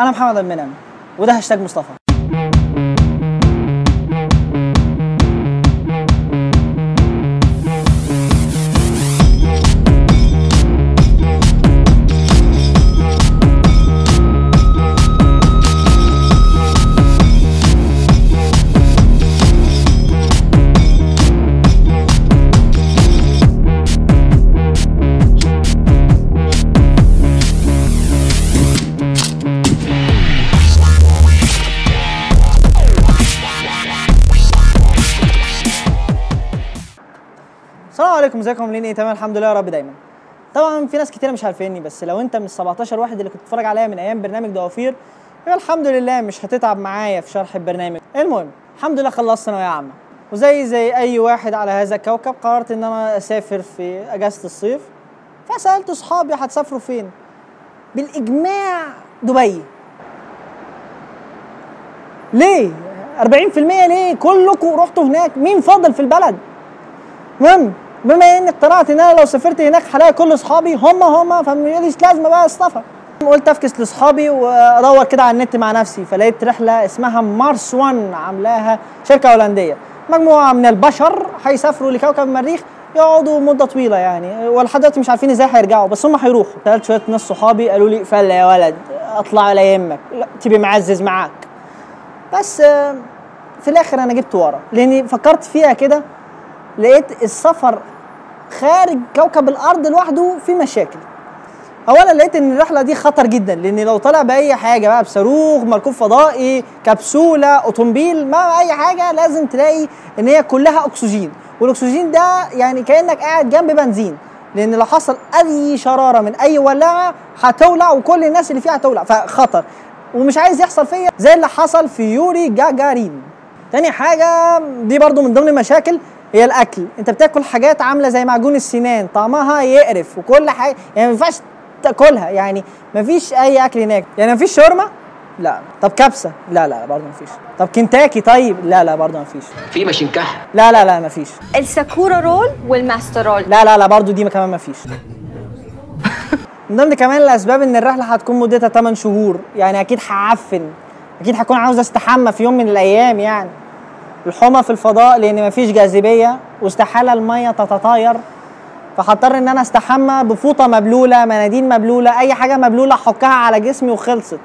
أنا 0.00 0.10
محمد 0.10 0.36
المنعم 0.36 0.70
وده 1.18 1.36
هاشتاج 1.36 1.60
مصطفى. 1.60 1.99
عليكم 38.20 38.38
ازيكم؟ 38.38 38.62
عاملين 38.62 38.84
إيه؟ 38.84 38.94
تمام 38.94 39.12
الحمد 39.12 39.36
لله 39.36 39.46
يا 39.46 39.52
رب 39.52 39.68
دايما. 39.68 39.90
طبعا 40.54 40.86
في 40.86 40.96
ناس 40.98 41.10
كتير 41.10 41.32
مش 41.32 41.44
عارفيني 41.44 41.80
بس 41.80 42.04
لو 42.04 42.20
انت 42.20 42.36
من 42.36 42.44
ال 42.44 42.50
17 42.50 43.00
واحد 43.00 43.18
اللي 43.18 43.30
كنت 43.30 43.40
بتتفرج 43.42 43.64
عليا 43.64 43.86
من 43.86 43.98
أيام 43.98 44.22
برنامج 44.22 44.50
ضوافير 44.50 44.94
يبقى 45.42 45.54
الحمد 45.54 45.86
لله 45.86 46.20
مش 46.20 46.44
هتتعب 46.44 46.78
معايا 46.78 47.20
في 47.20 47.30
شرح 47.30 47.54
البرنامج. 47.54 48.00
المهم 48.16 48.50
الحمد 48.76 49.00
لله 49.00 49.10
خلصت 49.10 49.44
ثانوية 49.46 49.62
عامة. 49.64 49.90
وزي 50.32 50.66
زي 50.66 50.94
أي 50.96 51.18
واحد 51.18 51.54
على 51.54 51.70
هذا 51.70 51.96
الكوكب 51.96 52.34
قررت 52.42 52.70
إن 52.70 52.84
أنا 52.84 53.16
أسافر 53.16 53.62
في 53.62 54.04
أجازة 54.14 54.44
الصيف. 54.44 54.80
فسألت 55.48 55.90
أصحابي 55.90 56.34
هتسافروا 56.34 56.80
فين؟ 56.80 57.10
بالإجماع 57.94 58.80
دبي. 59.22 59.62
ليه؟ 62.32 62.70
40% 63.20 63.58
ليه؟ 63.86 64.14
كلكم 64.14 64.74
رحتوا 64.80 65.04
هناك. 65.04 65.38
مين 65.38 65.60
فاضل 65.60 65.94
في 65.94 66.00
البلد؟ 66.00 66.36
المهم 67.40 67.72
بما 68.04 68.38
إني 68.38 68.48
اقتنعت 68.48 68.90
إن 68.90 69.00
أنا 69.00 69.20
لو 69.20 69.26
سافرت 69.26 69.60
هناك 69.60 69.82
هلاقي 69.94 70.12
كل 70.12 70.34
أصحابي 70.34 70.74
هم 70.74 71.02
هم 71.02 71.42
فماليش 71.42 71.94
لازمة 72.02 72.28
بقى 72.28 72.44
السفر. 72.44 72.82
قلت 73.26 73.48
أفكس 73.48 73.78
لأصحابي 73.80 74.30
وأدور 74.30 75.04
كده 75.04 75.22
على 75.22 75.34
النت 75.34 75.56
مع 75.56 75.72
نفسي 75.72 76.04
فلقيت 76.04 76.44
رحلة 76.44 76.84
اسمها 76.84 77.20
مارس 77.20 77.74
1 77.74 78.10
عاملاها 78.14 78.78
شركة 79.08 79.32
هولندية. 79.32 79.76
مجموعة 80.10 80.52
من 80.52 80.66
البشر 80.66 81.26
هيسافروا 81.44 81.90
لكوكب 81.90 82.22
المريخ 82.22 82.60
يقعدوا 82.96 83.40
مدة 83.40 83.64
طويلة 83.64 83.96
يعني 83.96 84.48
ولحد 84.48 84.80
دلوقتي 84.80 85.00
مش 85.00 85.10
عارفين 85.10 85.30
إزاي 85.30 85.48
هيرجعوا 85.52 85.88
بس 85.88 86.06
هم 86.06 86.16
هيروحوا. 86.16 86.52
سالت 86.64 86.84
شوية 86.84 87.00
ناس 87.08 87.20
صحابي 87.20 87.70
قالوا 87.70 87.88
لي 87.88 88.04
فله 88.04 88.34
يا 88.34 88.46
ولد 88.46 88.74
اطلع 89.16 89.48
ولا 89.48 89.62
يهمك 89.62 89.98
تبقى 90.40 90.58
معزز 90.58 91.02
معاك. 91.02 91.30
بس 92.38 92.60
آه، 92.60 92.94
في 93.62 93.68
الآخر 93.70 93.98
أنا 94.02 94.12
جبت 94.12 94.34
ورا 94.34 94.60
لأني 94.72 95.08
فكرت 95.08 95.44
فيها 95.44 95.72
كده 95.72 96.02
لقيت 96.78 97.22
السفر 97.22 97.78
خارج 98.60 98.98
كوكب 99.16 99.48
الأرض 99.48 99.86
لوحده 99.86 100.34
في 100.46 100.54
مشاكل. 100.54 100.98
اولا 101.88 102.12
لقيت 102.14 102.36
إن 102.36 102.52
الرحلة 102.52 102.82
دي 102.82 102.94
خطر 102.94 103.26
جدا 103.26 103.54
لأن 103.54 103.80
لو 103.80 103.96
طلع 103.96 104.22
بأي 104.22 104.54
حاجة 104.54 104.88
بقى 104.88 105.02
بصاروخ 105.02 105.62
مركوب 105.64 105.92
فضائي 105.92 106.64
كبسولة 106.84 107.46
أوتومبيل 107.46 108.26
ما 108.30 108.58
أي 108.58 108.72
حاجة 108.72 109.12
لازم 109.12 109.46
تلاقي 109.46 109.88
إن 110.18 110.28
هي 110.28 110.42
كلها 110.42 110.86
أكسجين. 110.86 111.32
والأكسجين 111.60 112.10
ده 112.10 112.48
يعني 112.52 112.82
كأنك 112.82 113.18
قاعد 113.18 113.50
جنب 113.50 113.70
بنزين 113.76 114.16
لأن 114.54 114.74
لو 114.74 114.84
حصل 114.84 115.16
أي 115.40 115.76
شرارة 115.76 116.20
من 116.20 116.34
أي 116.34 116.58
ولاعة 116.58 117.14
هتولع 117.42 117.90
وكل 117.90 118.24
الناس 118.24 118.50
اللي 118.50 118.62
فيها 118.62 118.76
هتولع 118.76 119.04
فخطر. 119.04 119.64
ومش 120.14 120.38
عايز 120.38 120.60
يحصل 120.60 120.86
فيا 120.86 121.10
زي 121.18 121.34
اللي 121.34 121.48
حصل 121.48 121.88
في 121.88 122.02
يوري 122.14 122.48
جاجارين. 122.48 123.22
تاني 123.72 123.90
حاجة 123.90 124.58
دي 124.82 124.98
برضو 124.98 125.22
من 125.22 125.34
ضمن 125.34 125.48
المشاكل 125.48 125.98
هي 126.34 126.44
الأكل. 126.44 126.86
أنت 126.98 127.10
بتاكل 127.10 127.44
حاجات 127.44 127.82
عاملة 127.82 128.08
زي 128.08 128.24
معجون 128.24 128.54
السنان 128.54 129.06
طعمها 129.14 129.62
يقرف 129.62 130.18
وكل 130.18 130.50
حاجة. 130.50 130.76
يعني 130.96 131.08
ما 131.08 131.12
ينفعش 131.12 131.34
تاكلها. 131.82 132.30
يعني 132.30 132.64
ما 132.94 133.02
فيش 133.02 133.32
أي 133.32 133.64
أكل 133.64 133.80
هناك. 133.80 134.04
يعني 134.18 134.32
ما 134.32 134.38
فيش 134.38 134.52
شاورما؟ 134.52 134.84
لا. 135.38 135.60
طب 135.82 135.90
كبسة؟ 135.90 136.32
لا 136.52 136.68
لا 136.68 136.86
برضه 136.86 137.04
ما 137.04 137.12
فيش. 137.12 137.28
طب 137.58 137.68
كنتاكي؟ 137.74 138.20
طيب. 138.20 138.56
لا 138.64 138.84
لا 138.84 138.94
برضه 138.94 139.18
ما 139.18 139.24
فيش. 139.24 139.44
في 139.70 139.84
ماشينكح 139.84 140.46
لا 140.54 140.72
لا 140.72 140.84
لا 140.84 141.00
ما 141.00 141.08
فيش. 141.08 141.28
ال 141.56 141.65
sakura 141.65 142.20
roll 142.20 142.48
وال 142.68 142.83
master 142.83 143.26
roll. 143.26 143.44
لا 143.46 143.64
لا 143.64 143.78
لا 143.78 143.86
برضه 143.86 144.12
دي 144.12 144.24
كمان 144.24 144.48
ما 144.48 144.56
فيش. 144.56 144.76
من 146.70 146.76
ضمن 146.76 146.94
كمان 146.94 147.22
الأسباب 147.22 147.62
إن 147.62 147.76
الرحلة 147.76 148.04
هتكون 148.04 148.38
مدتها 148.38 148.68
8 148.68 148.94
شهور. 148.96 149.40
يعني 149.56 149.80
أكيد 149.80 150.00
هعفن. 150.08 150.70
أكيد 151.20 151.36
هكون 151.36 151.56
عاوز 151.56 151.78
أستحمى 151.78 152.32
في 152.32 152.42
يوم 152.42 152.56
من 152.56 152.68
الأيام 152.68 153.20
يعني. 153.20 153.50
الحمى 154.26 154.62
في 154.62 154.70
الفضاء 154.70 155.18
لأن 155.18 155.46
مفيش 155.46 155.70
جاذبية 155.70 156.36
واستحالة 156.62 157.12
المية 157.12 157.50
تتطاير. 157.50 158.14
فهضطر 158.96 159.38
إن 159.38 159.48
أنا 159.48 159.60
أستحمى 159.60 160.24
بفوطة 160.24 160.66
مبلولة 160.66 161.24
مناديل 161.24 161.68
مبلولة 161.68 162.20
أي 162.20 162.34
حاجة 162.34 162.56
مبلولة 162.56 162.94
أحكها 162.94 163.28
على 163.28 163.60
جسمي 163.60 163.90
وخلصت. 163.90 164.40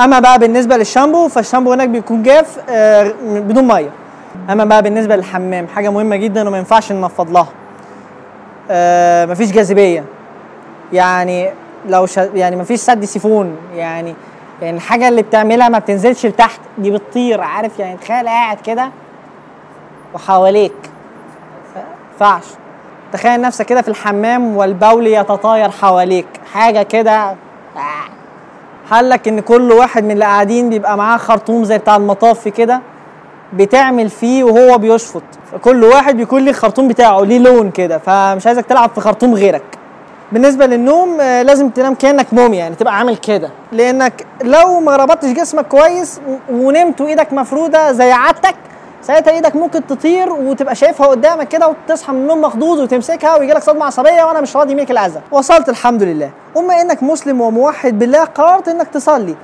أما 0.00 0.20
بقى 0.20 0.38
بالنسبة 0.38 0.76
للشامبو 0.76 1.28
فالشامبو 1.28 1.72
هناك 1.72 1.88
بيكون 1.88 2.22
جاف 2.22 2.58
آه، 2.70 3.12
بدون 3.24 3.68
مية. 3.68 3.90
أما 4.50 4.64
بقى 4.64 4.82
بالنسبة 4.82 5.16
للحمام 5.16 5.66
حاجة 5.74 5.88
مهمة 5.90 6.16
جدا 6.16 6.48
وما 6.48 6.58
ينفعش 6.58 6.92
ننفض 6.92 7.30
لها. 7.30 7.48
آه، 8.70 9.26
مفيش 9.26 9.52
جاذبية. 9.52 10.04
يعني 10.92 11.50
لو 11.88 12.06
ش... 12.06 12.16
يعني 12.16 12.56
مفيش 12.56 12.80
سد 12.80 13.04
سيفون. 13.04 13.56
يعني 13.76 14.14
يعني 14.62 14.76
الحاجة 14.76 15.08
اللي 15.08 15.22
بتعملها 15.22 15.68
ما 15.68 15.78
بتنزلش 15.78 16.26
لتحت 16.26 16.60
دي 16.78 16.90
بتطير 16.90 17.40
عارف؟ 17.40 17.78
يعني 17.78 17.96
تخيل 17.96 18.28
قاعد 18.28 18.60
كده. 18.60 18.90
وحواليك. 20.14 20.72
ف- 21.74 21.78
ينفعش 22.12 22.44
تخيل 23.12 23.40
نفسك 23.40 23.66
كده 23.66 23.82
في 23.82 23.88
الحمام 23.88 24.56
والبول 24.56 25.06
يتطاير 25.06 25.70
حواليك. 25.70 26.26
حاجة 26.52 26.82
كده. 26.82 27.36
حلك 28.90 29.28
إن 29.28 29.40
كل 29.40 29.72
واحد 29.72 30.04
من 30.04 30.10
اللي 30.10 30.24
قاعدين 30.24 30.70
بيبقى 30.70 30.96
معاه 30.96 31.16
خرطوم 31.18 31.64
زي 31.64 31.78
بتاع 31.78 31.96
المطاف 31.96 32.48
كده؟ 32.48 32.80
بتعمل 33.52 34.10
فيه 34.10 34.44
وهو 34.44 34.78
بيشفط. 34.78 35.22
فكل 35.52 35.84
واحد 35.84 36.16
بيكون 36.16 36.42
ليه 36.42 36.50
الخرطوم 36.50 36.88
بتاعه 36.88 37.20
ليه 37.20 37.38
لون 37.38 37.70
كده. 37.70 37.98
فمش 37.98 38.46
عايزك 38.46 38.66
تلعب 38.66 38.90
في 38.94 39.00
خرطوم 39.00 39.34
غيرك. 39.34 39.62
بالنسبة 40.32 40.66
للنوم 40.66 41.20
آه، 41.20 41.42
لازم 41.42 41.68
تنام 41.68 41.94
كأنك 41.94 42.26
مومي 42.34 42.56
يعني 42.56 42.74
تبقى 42.74 42.98
عامل 42.98 43.16
كده. 43.16 43.50
لأنك 43.72 44.26
لو 44.42 44.80
ما 44.80 44.96
ربطتش 44.96 45.28
جسمك 45.28 45.66
كويس 45.68 46.20
ونمت 46.50 47.00
وإيدك 47.00 47.32
مفرودة 47.32 47.92
زي 47.92 48.12
عادتك 48.12 48.54
ساعتها 49.06 49.30
إيدك 49.30 49.56
ممكن 49.56 49.86
تطير 49.86 50.32
وتبقى 50.32 50.74
شايفها 50.74 51.06
قدامك 51.06 51.48
كده 51.48 51.68
وتصحى 51.68 52.12
من 52.12 52.18
النوم 52.18 52.40
مخضوض 52.40 52.78
وتمسكها 52.78 53.36
ويجي 53.36 53.52
لك 53.52 53.62
صدمة 53.62 53.84
عصبية 53.84 54.22
وأنا 54.24 54.40
مش 54.40 54.56
راضي 54.56 54.74
منك 54.74 54.90
العزة 54.90 55.20
وصلت 55.30 55.68
الحمد 55.68 56.02
لله. 56.02 56.30
وبما 56.54 56.80
إنك 56.80 57.02
مسلم 57.02 57.40
وموحد 57.40 57.98
بالله 57.98 58.24
قررت 58.24 58.68
إنك 58.68 58.88
تصلي. 58.88 59.34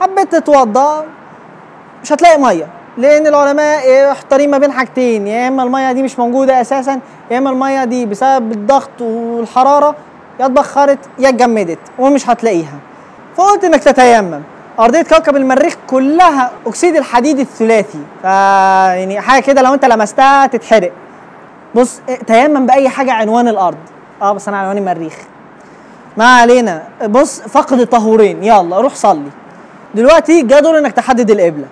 حبيت 0.00 0.32
تتوضأ 0.32 1.04
مش 2.02 2.12
هتلاقي 2.12 2.38
مية. 2.38 2.66
لأن 2.98 3.26
العلماء 3.26 4.10
محتارين 4.10 4.50
ما 4.50 4.58
بين 4.58 4.72
حاجتين 4.72 5.26
يا 5.26 5.48
إما 5.48 5.62
المية 5.62 5.92
دي 5.92 6.02
مش 6.02 6.18
موجودة 6.18 6.60
أساسا 6.60 7.00
يا 7.30 7.38
إما 7.38 7.50
المية 7.50 7.84
دي 7.84 8.06
بسبب 8.06 8.52
الضغط 8.52 9.00
والحرارة 9.00 9.94
يا 10.40 10.46
اتبخرت 10.46 10.98
يا 11.18 11.28
اتجمدت 11.28 11.78
ومش 11.98 12.30
هتلاقيها. 12.30 12.78
فقلت 13.36 13.64
إنك 13.64 13.84
تتيمم. 13.84 14.40
أرضية 14.78 15.02
كوكب 15.02 15.36
المريخ 15.36 15.76
كلها 15.86 16.50
أكسيد 16.66 16.96
الحديد 16.96 17.38
الثلاثي. 17.38 17.98
ف 18.22 18.24
يعني 18.24 19.20
حاجة 19.20 19.42
كده 19.42 19.62
لو 19.62 19.74
أنت 19.74 19.84
لمستها 19.84 20.46
تتحرق. 20.46 20.92
بص 21.74 22.00
تيمم 22.26 22.66
بأي 22.66 22.88
حاجة 22.88 23.12
عنوان 23.12 23.48
الأرض. 23.48 23.76
آه 24.22 24.32
بس 24.32 24.48
أنا 24.48 24.58
عنوان 24.58 24.78
المريخ. 24.78 25.16
ما 26.16 26.24
علينا. 26.24 26.82
بص 27.06 27.40
فقد 27.40 27.80
الطهورين 27.80 28.44
يلا 28.44 28.80
روح 28.80 28.94
صلي. 28.94 29.30
دلوقتي 29.94 30.42
جه 30.42 30.60
دور 30.60 30.78
إنك 30.78 30.92
تحدد 30.92 31.30
القبلة. 31.30 31.66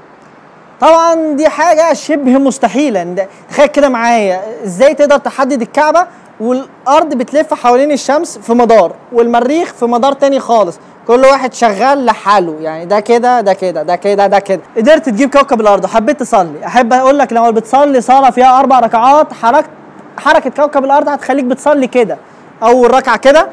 طبعا 0.80 1.14
دي 1.14 1.48
حاجة 1.48 1.92
شبه 1.92 2.38
مستحيلة. 2.38 3.26
تخيل 3.50 3.66
كده 3.66 3.88
معايا. 3.88 4.40
إزاي 4.64 4.94
تقدر 4.94 5.16
تحدد 5.18 5.62
الكعبة 5.62 6.06
والأرض 6.40 7.14
بتلف 7.14 7.54
حوالين 7.54 7.92
الشمس 7.92 8.38
في 8.38 8.52
مدار 8.52 8.92
والمريخ 9.12 9.72
في 9.72 9.86
مدار 9.86 10.12
تاني 10.12 10.40
خالص؟ 10.40 10.78
كل 11.08 11.20
واحد 11.24 11.54
شغال 11.54 12.04
لحاله 12.06 12.56
يعني 12.60 12.84
ده 12.86 13.00
كده 13.00 13.40
ده 13.40 13.52
كده 13.52 13.82
ده 13.82 13.96
كده 13.96 14.26
ده 14.26 14.38
كده. 14.38 14.60
قدرت 14.76 15.08
تجيب 15.08 15.30
كوكب 15.30 15.60
الأرض 15.60 15.84
وحبيت 15.84 16.20
تصلي. 16.20 16.66
أحب 16.66 16.92
أقول 16.92 17.18
لك 17.18 17.32
لو 17.32 17.52
بتصلي 17.52 18.00
صلاة 18.00 18.30
فيها 18.30 18.58
أربع 18.60 18.80
ركعات 18.80 19.32
حركة 19.32 19.68
حركة 20.18 20.50
كوكب 20.50 20.84
الأرض 20.84 21.08
هتخليك 21.08 21.44
بتصلي 21.44 21.86
كده. 21.86 22.18
أول 22.62 22.94
ركعة 22.94 23.16
كده 23.16 23.48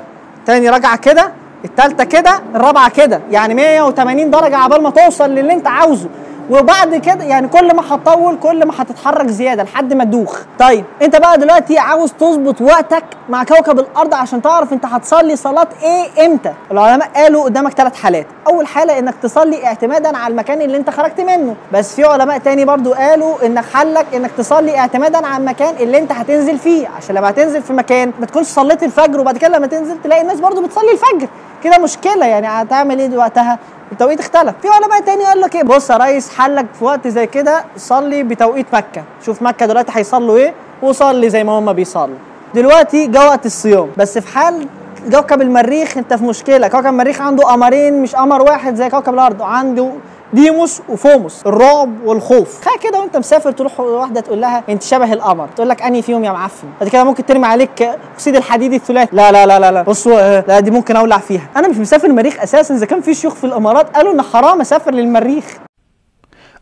تاني 0.46 0.69
ركعة 0.69 0.98
كده 0.98 1.31
التالتة 1.66 2.04
كده 2.04 2.40
الرابعة 2.56 2.90
كده. 2.90 3.22
يعني 3.31 3.54
180 3.54 4.30
درجة 4.31 4.58
عبال 4.58 4.84
ما 4.84 4.90
توصل 4.90 5.30
للي 5.30 5.54
أنت 5.54 5.68
عاوزه. 5.68 6.10
وبعد 6.50 6.95
كده 6.95 7.24
يعني 7.24 7.47
كل 7.47 7.75
ما 7.75 7.83
هتطول 7.95 8.38
كل 8.44 8.65
ما 8.65 8.74
هتتحرك 8.77 9.27
زيادة 9.27 9.63
لحد 9.63 9.94
ما 9.94 10.03
تدوخ. 10.03 10.39
طيب 10.59 10.86
انت 11.01 11.15
بقى 11.15 11.38
دلوقتي 11.38 11.80
عاوز 11.80 12.12
تظبط 12.19 12.62
وقتك 12.62 13.03
مع 13.30 13.44
كوكب 13.44 13.80
الأرض 13.80 14.13
عشان 14.13 14.42
تعرف 14.42 14.74
انت 14.74 14.86
هتصلي 14.86 15.36
صلاة 15.36 15.68
إيه 15.83 16.25
إمتى. 16.25 16.53
العلماء 16.71 17.09
قالوا 17.15 17.44
قدامك 17.44 17.74
ثلاث 17.74 17.95
حالات. 17.95 18.27
أول 18.47 18.68
حالة 18.68 19.00
إنك 19.00 19.13
تصلي 19.24 19.65
اعتمادا 19.65 20.18
على 20.18 20.31
المكان 20.31 20.62
اللي 20.62 20.77
انت 20.77 20.89
خرجت 20.89 21.21
منه. 21.21 21.56
بس 21.74 21.95
في 21.95 22.03
علماء 22.03 22.38
تاني 22.38 22.65
برضو 22.65 22.94
قالوا 22.94 23.45
انك 23.45 23.65
حلك 23.74 24.06
إنك 24.15 24.31
تصلي 24.38 24.77
اعتمادا 24.77 25.27
على 25.27 25.38
المكان 25.41 25.75
اللي 25.80 25.98
انت 25.98 26.12
هتنزل 26.12 26.57
فيه. 26.57 26.88
عشان 26.98 27.15
لما 27.15 27.30
هتنزل 27.30 27.62
في 27.62 27.74
مكان 27.74 28.12
ما 28.19 28.25
تكونش 28.25 28.48
صليت 28.48 28.83
الفجر 28.83 29.19
وبعد 29.19 29.38
كده 29.38 29.57
لما 29.57 29.68
تنزل 29.68 30.01
تلاقي 30.03 30.21
الناس 30.21 30.39
برضو 30.39 30.62
بتصلي 30.62 30.91
الفجر. 30.91 31.27
كده 31.63 31.77
مشكلة 31.77 32.25
يعني 32.25 32.48
هتعمل 32.48 33.00
إيه 33.00 33.18
وقتها؟ 33.18 33.59
التوقيت 33.92 34.20
اختلف. 34.20 34.56
في 34.62 34.68
علماء 34.68 35.02
تاني 35.02 35.26
قال 35.26 35.42
لك 35.42 35.56
إيه؟ 35.56 35.64
بص 35.64 35.90
يا 35.90 35.98
ريس 35.98 36.30
حلك 36.38 36.66
في 36.80 36.86
وقت 36.86 37.08
زي 37.08 37.28
كده 37.28 37.66
صلي 37.78 38.24
بتوقيت 38.24 38.66
مكة. 38.74 39.04
شوف 39.26 39.42
مكة 39.42 39.66
دلوقتي 39.66 39.92
هيصلوا 39.96 40.38
إيه؟ 40.38 40.54
وصلي 40.82 41.30
زي 41.30 41.44
ما 41.44 41.52
هم 41.60 41.74
بيصلوا. 41.74 42.18
دلوقتي 42.56 43.08
جه 43.08 43.28
وقت 43.28 43.46
الصيام. 43.46 43.90
بس 43.98 44.18
في 44.18 44.38
حال 44.38 44.68
كوكب 45.12 45.42
المريخ 45.42 45.98
انت 45.98 46.13
في 46.13 46.24
مشكلة. 46.24 46.68
كوكب 46.68 46.86
المريخ 46.86 47.22
عنده 47.22 47.44
قمرين 47.44 48.02
مش 48.02 48.16
قمر 48.16 48.42
واحد 48.42 48.75
زي 48.75 48.90
كوكب 48.90 49.13
الأرض. 49.13 49.42
عنده 49.42 49.92
ديموس 50.34 50.81
وفوموس 50.90 51.46
الرعب 51.46 51.90
والخوف. 52.06 52.60
تخيل 52.62 52.80
كده 52.80 53.00
وانت 53.00 53.18
مسافر 53.18 53.52
تروح 53.52 53.80
واحدة 53.80 54.22
تقول 54.22 54.42
لها 54.42 54.63
انت 54.69 54.84
شبه 54.84 55.13
القمر. 55.13 55.48
تقول 55.56 55.69
لك 55.69 55.81
انهي 55.81 56.02
فيهم 56.02 56.24
يا 56.24 56.31
معفن؟ 56.31 56.68
بعد 56.81 56.90
كده 56.90 57.04
ممكن 57.04 57.25
ترمي 57.25 57.46
عليك 57.46 57.90
أكسيد 58.13 58.36
الحديد 58.36 58.74
الثلاثي. 58.74 59.16
لا 59.16 59.31
لا 59.31 59.46
لا 59.46 59.60
لا 59.60 59.72
لا. 59.72 59.81
بصوا 59.81 60.19
آه، 60.19 60.44
لا 60.48 60.60
دي 60.60 60.72
ممكن 60.72 60.96
أولع 60.96 61.18
فيها. 61.18 61.50
أنا 61.58 61.68
مش 61.68 61.78
مسافر 61.78 62.08
المريخ 62.08 62.40
أساسا. 62.40 62.75
إذا 62.75 62.86
كان 62.86 63.01
في 63.01 63.13
شيوخ 63.13 63.34
في 63.34 63.44
الإمارات 63.44 63.96
قالوا 63.96 64.13
إن 64.13 64.22
حرام 64.22 64.62
أسافر 64.62 64.94
للمريخ. 64.94 65.46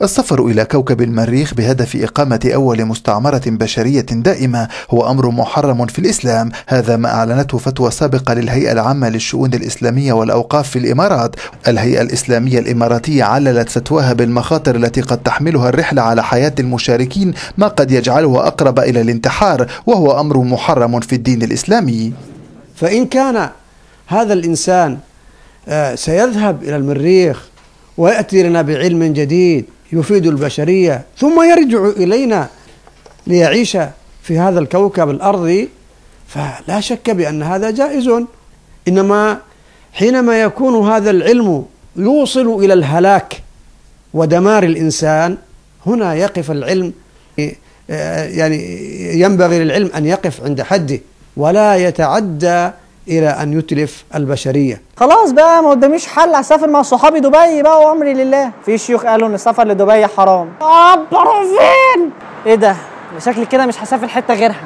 السفر 0.03 0.45
إلى 0.45 0.65
كوكب 0.65 1.01
المريخ 1.01 1.53
بهدف 1.53 1.95
إقامة 1.95 2.51
أول 2.55 2.85
مستعمرة 2.85 3.41
بشرية 3.45 4.01
دائمة 4.01 4.67
هو 4.89 5.11
أمر 5.11 5.29
محرم 5.29 5.85
في 5.85 5.99
الإسلام. 5.99 6.51
هذا 6.67 6.95
ما 6.95 7.09
أعلنته 7.09 7.57
فتوى 7.57 7.91
سابقة 7.91 8.33
للهيئة 8.33 8.71
العامة 8.71 9.09
للشؤون 9.09 9.53
الإسلامية 9.53 10.13
والأوقاف 10.13 10.69
في 10.69 10.79
الإمارات. 10.79 11.35
الهيئة 11.67 12.01
الإسلامية 12.01 12.59
الإماراتية 12.59 13.23
عللت 13.23 13.69
فتواها 13.69 14.13
بالمخاطر 14.13 14.75
التي 14.75 15.01
قد 15.01 15.17
تحملها 15.17 15.69
الرحلة 15.69 16.01
على 16.01 16.23
حياة 16.23 16.53
المشاركين 16.59 17.33
ما 17.57 17.67
قد 17.67 17.91
يجعلها 17.91 18.47
أقرب 18.47 18.79
إلى 18.79 19.01
الانتحار 19.01 19.71
وهو 19.85 20.19
أمر 20.19 20.37
محرم 20.37 20.99
في 20.99 21.15
الدين 21.15 21.41
الإسلامي. 21.43 22.13
فإن 22.75 23.05
كان 23.05 23.49
هذا 24.07 24.33
الإنسان 24.33 24.97
آه، 25.67 25.95
سيذهب 25.95 26.63
إلى 26.63 26.75
المريخ 26.75 27.41
ويأتي 27.97 28.43
لنا 28.43 28.61
بعلم 28.61 29.03
جديد 29.03 29.65
يفيد 29.93 30.25
البشرية 30.25 31.01
ثم 31.17 31.41
يرجع 31.51 32.03
إلينا 32.03 32.49
ليعيش 33.27 33.77
في 34.23 34.39
هذا 34.39 34.59
الكوكب 34.59 35.09
الأرضي. 35.09 35.69
فلا 36.27 36.79
شك 36.79 37.09
بأن 37.09 37.43
هذا 37.43 37.71
جائز. 37.71 38.09
إنما 38.87 39.37
حينما 39.93 40.41
يكون 40.41 40.89
هذا 40.89 41.09
العلم 41.09 41.65
يوصل 41.95 42.63
إلى 42.63 42.73
الهلاك 42.73 43.41
ودمار 44.13 44.63
الإنسان 44.63 45.37
هنا 45.85 46.13
يقف 46.13 46.51
العلم 46.51 46.93
آه، 47.89 48.23
يعني 48.25 48.59
ينبغي 49.19 49.59
للعلم 49.63 49.89
أن 49.95 50.05
يقف 50.05 50.43
عند 50.43 50.61
حده 50.61 50.99
ولا 51.37 51.75
يتعدى 51.75 52.69
إلى 53.07 53.29
أن 53.29 53.59
يتلف 53.59 54.03
البشرية. 54.15 54.81
خلاص 54.97 55.31
بقى 55.31 55.63
ما 55.63 55.69
قداميش 55.69 56.07
حل. 56.07 56.35
هسافر 56.35 56.69
مع 56.69 56.81
صحابي 56.81 57.19
دبي 57.19 57.61
بقى 57.61 57.81
وامري 57.85 58.13
لله. 58.13 58.51
في 58.65 58.77
شيوخ 58.77 59.05
قالوا 59.05 59.27
إن 59.27 59.33
السفر 59.33 59.67
لدبي 59.67 60.07
حرام. 60.07 60.49
آه 60.61 60.95
فين 61.43 62.11
إيه 62.45 62.55
ده 62.55 62.75
شكلي 63.19 63.45
كده 63.45 63.65
مش 63.65 63.83
هسافر 63.83 64.07
حتة 64.07 64.33
غيرها. 64.33 64.63